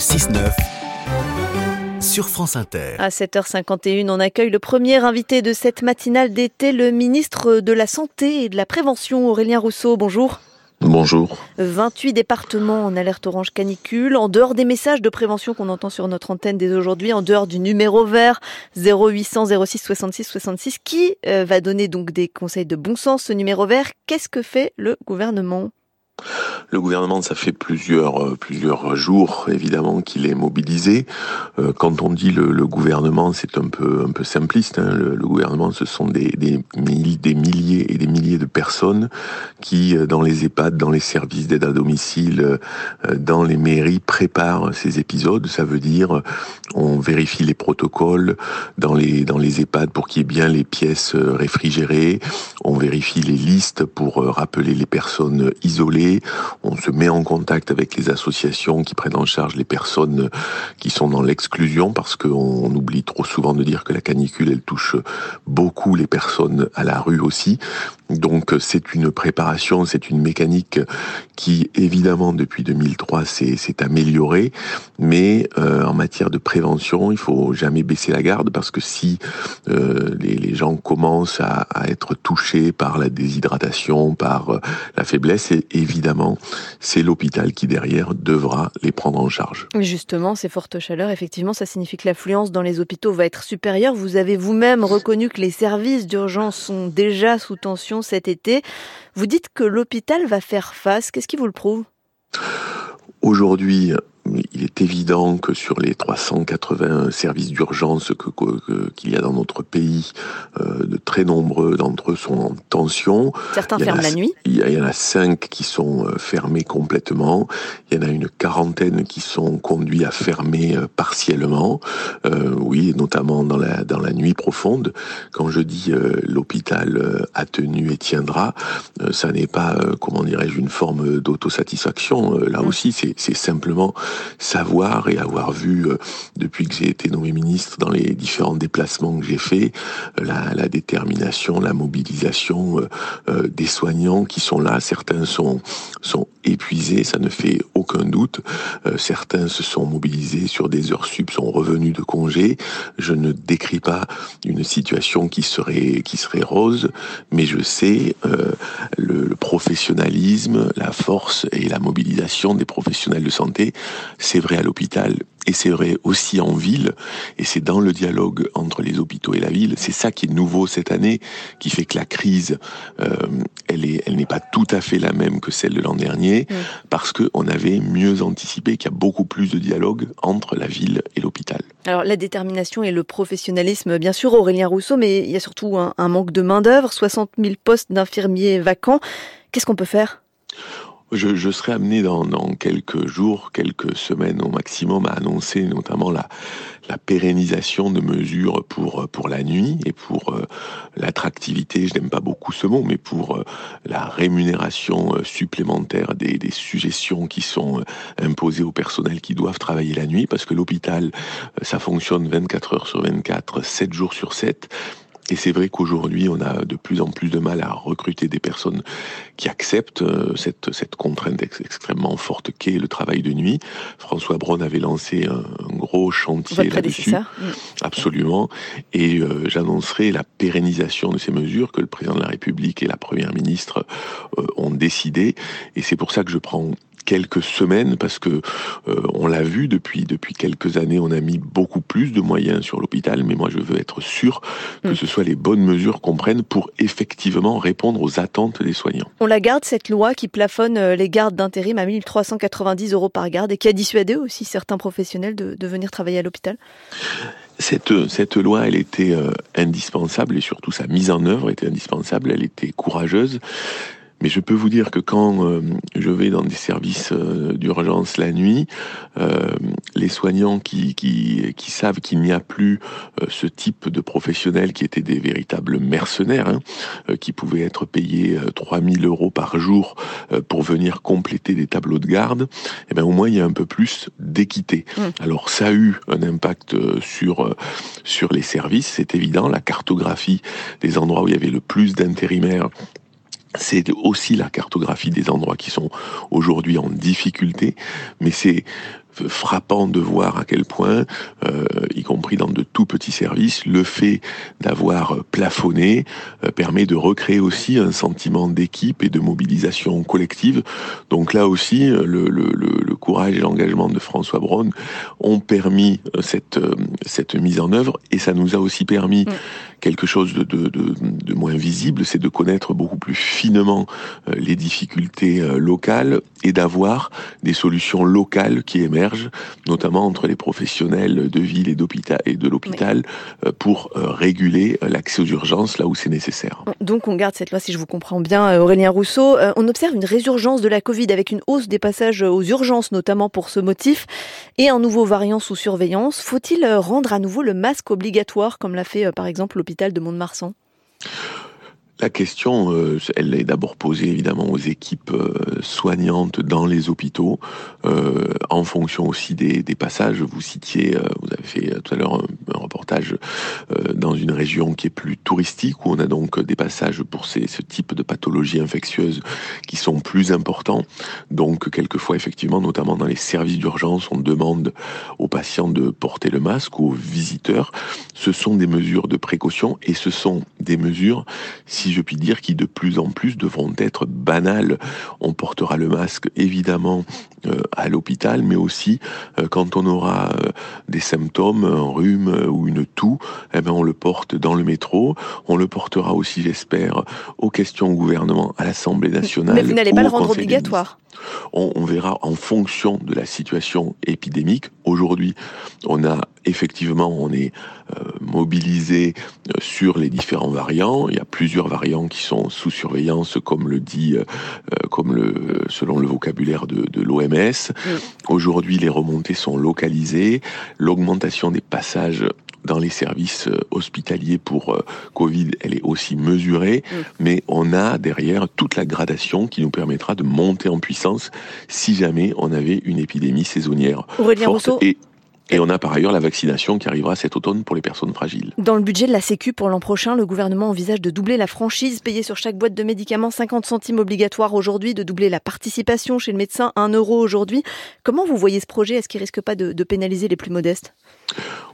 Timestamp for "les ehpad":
40.22-40.76, 49.38-49.90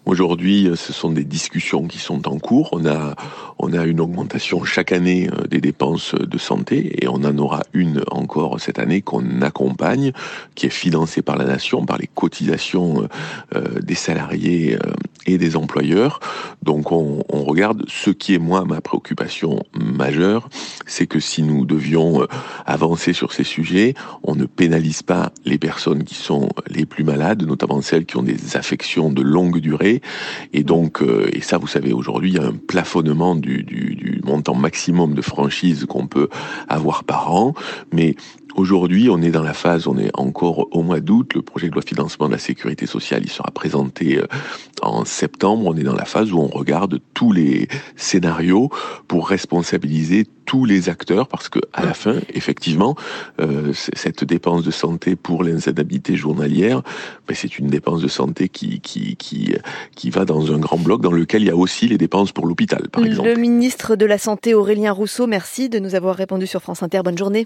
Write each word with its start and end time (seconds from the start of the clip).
Aujourd'hui, 0.04 0.70
ce 0.76 0.92
sont 0.92 1.10
des 1.10 1.24
discussions 1.24 1.88
qui 1.88 1.98
sont 1.98 2.28
en 2.28 2.38
cours. 2.38 2.68
On 2.70 2.86
a, 2.86 3.16
on 3.58 3.72
a 3.72 3.84
une 3.84 4.00
augmentation 4.00 4.62
chaque 4.62 4.92
année 4.92 5.28
euh, 5.32 5.48
des 5.48 5.60
dépenses 5.60 6.14
de 6.14 6.38
santé 6.38 7.02
et 7.02 7.08
on 7.08 7.24
en 7.24 7.36
aura 7.38 7.64
une 7.72 8.04
encore 8.12 8.60
cette 8.60 8.78
année 8.78 9.02
qu'on 9.02 9.42
accompagne, 9.42 10.12
qui 10.54 10.66
est 10.66 10.70
financée 10.70 11.22
par 11.22 11.36
la 11.36 11.44
nation, 11.44 11.86
par 11.86 11.98
les 11.98 12.06
cotisations 12.06 13.08
euh, 13.56 13.64
des 13.82 13.94
salariés 13.94 14.74
euh, 14.74 14.92
et 15.26 15.38
des 15.38 15.56
employeurs. 15.56 16.20
Donc 16.62 16.92
on, 16.92 17.22
regarde 17.28 17.84
ce 17.88 18.10
qui 18.10 18.34
est 18.34 18.38
moi 18.38 18.64
ma 18.64 18.80
préoccupation 18.80 19.62
majeure, 19.74 20.48
c'est 20.86 21.06
que 21.06 21.20
si 21.20 21.42
nous 21.42 21.64
devions 21.64 22.26
avancer 22.64 23.12
sur 23.12 23.32
ces 23.32 23.44
sujets, 23.44 23.94
on 24.24 24.34
ne 24.34 24.46
pénalise 24.46 25.02
pas 25.02 25.32
les 25.44 25.58
personnes 25.58 26.04
qui 26.04 26.16
sont 26.16 26.48
les 26.68 26.86
plus 26.86 27.04
malades, 27.04 27.44
notamment 27.44 27.80
celles 27.82 28.04
qui 28.04 28.16
ont 28.16 28.22
des 28.22 28.56
affections 28.56 29.10
de 29.10 29.22
longue 29.22 29.58
durée 29.58 30.00
et 30.52 30.64
donc, 30.64 31.02
euh, 31.02 31.28
et 31.32 31.40
ça, 31.40 31.58
vous 31.58 31.66
savez, 31.66 31.92
aujourd'hui, 31.92 32.30
il 32.30 32.36
y 32.36 32.38
a 32.38 32.46
un 32.46 32.54
plafonnement 32.54 33.34
du, 33.34 33.62
du 33.62 34.20
montant 34.24 34.54
maximum 34.54 35.14
de 35.14 35.22
franchise 35.22 35.86
qu'on 35.86 36.06
peut 36.06 36.28
avoir 36.68 37.04
par 37.04 37.32
an. 37.32 37.54
Mais 37.92 38.16
Aujourd'hui, 38.56 39.10
on 39.10 39.20
est 39.20 39.30
dans 39.30 39.42
la 39.42 39.52
phase, 39.52 39.86
on 39.86 39.98
est 39.98 40.10
encore 40.14 40.68
au 40.74 40.82
mois 40.82 41.00
d'août, 41.00 41.32
le 41.34 41.42
projet 41.42 41.68
de 41.68 41.74
loi 41.74 41.82
de 41.82 41.88
financement 41.88 42.26
de 42.26 42.32
la 42.32 42.38
sécurité 42.38 42.86
sociale, 42.86 43.20
il 43.22 43.30
sera 43.30 43.50
présenté 43.50 44.16
euh, 44.16 44.26
en 44.80 45.04
septembre, 45.04 45.66
on 45.66 45.76
est 45.76 45.82
dans 45.82 45.94
la 45.94 46.06
phase 46.06 46.32
où 46.32 46.38
on 46.38 46.46
regarde 46.46 46.98
tous 47.12 47.32
les 47.32 47.68
scénarios 47.96 48.70
pour 49.08 49.28
responsabiliser 49.28 50.26
tous 50.46 50.64
les 50.64 50.88
acteurs 50.88 51.28
parce 51.28 51.48
que 51.48 51.58
à 51.72 51.84
la 51.84 51.92
fin, 51.92 52.14
effectivement, 52.32 52.94
euh, 53.40 53.72
cette 53.74 54.24
dépense 54.24 54.62
de 54.62 54.70
santé 54.70 55.16
pour 55.16 55.42
l'insalubrité 55.44 56.16
journalière, 56.16 56.82
ben, 57.26 57.34
c'est 57.34 57.58
une 57.58 57.66
dépense 57.66 58.00
de 58.00 58.08
santé 58.08 58.48
qui, 58.48 58.80
qui, 58.80 59.16
qui, 59.16 59.54
qui 59.96 60.10
va 60.10 60.24
dans 60.24 60.52
un 60.52 60.58
grand 60.58 60.78
bloc 60.78 61.02
dans 61.02 61.12
lequel 61.12 61.42
il 61.42 61.48
y 61.48 61.50
a 61.50 61.56
aussi 61.56 61.88
les 61.88 61.98
dépenses 61.98 62.32
pour 62.32 62.46
l'hôpital, 62.46 62.88
par 62.88 63.04
exemple. 63.04 63.28
Le 63.28 63.34
ministre 63.34 63.96
de 63.96 64.06
la 64.06 64.18
Santé, 64.18 64.54
Aurélien 64.54 64.92
Rousseau, 64.92 65.26
merci 65.26 65.68
de 65.68 65.78
nous 65.78 65.94
avoir 65.94 66.14
répondu 66.14 66.46
sur 66.46 66.62
France 66.62 66.82
Inter. 66.82 67.00
Bonne 67.04 67.18
journée. 67.18 67.34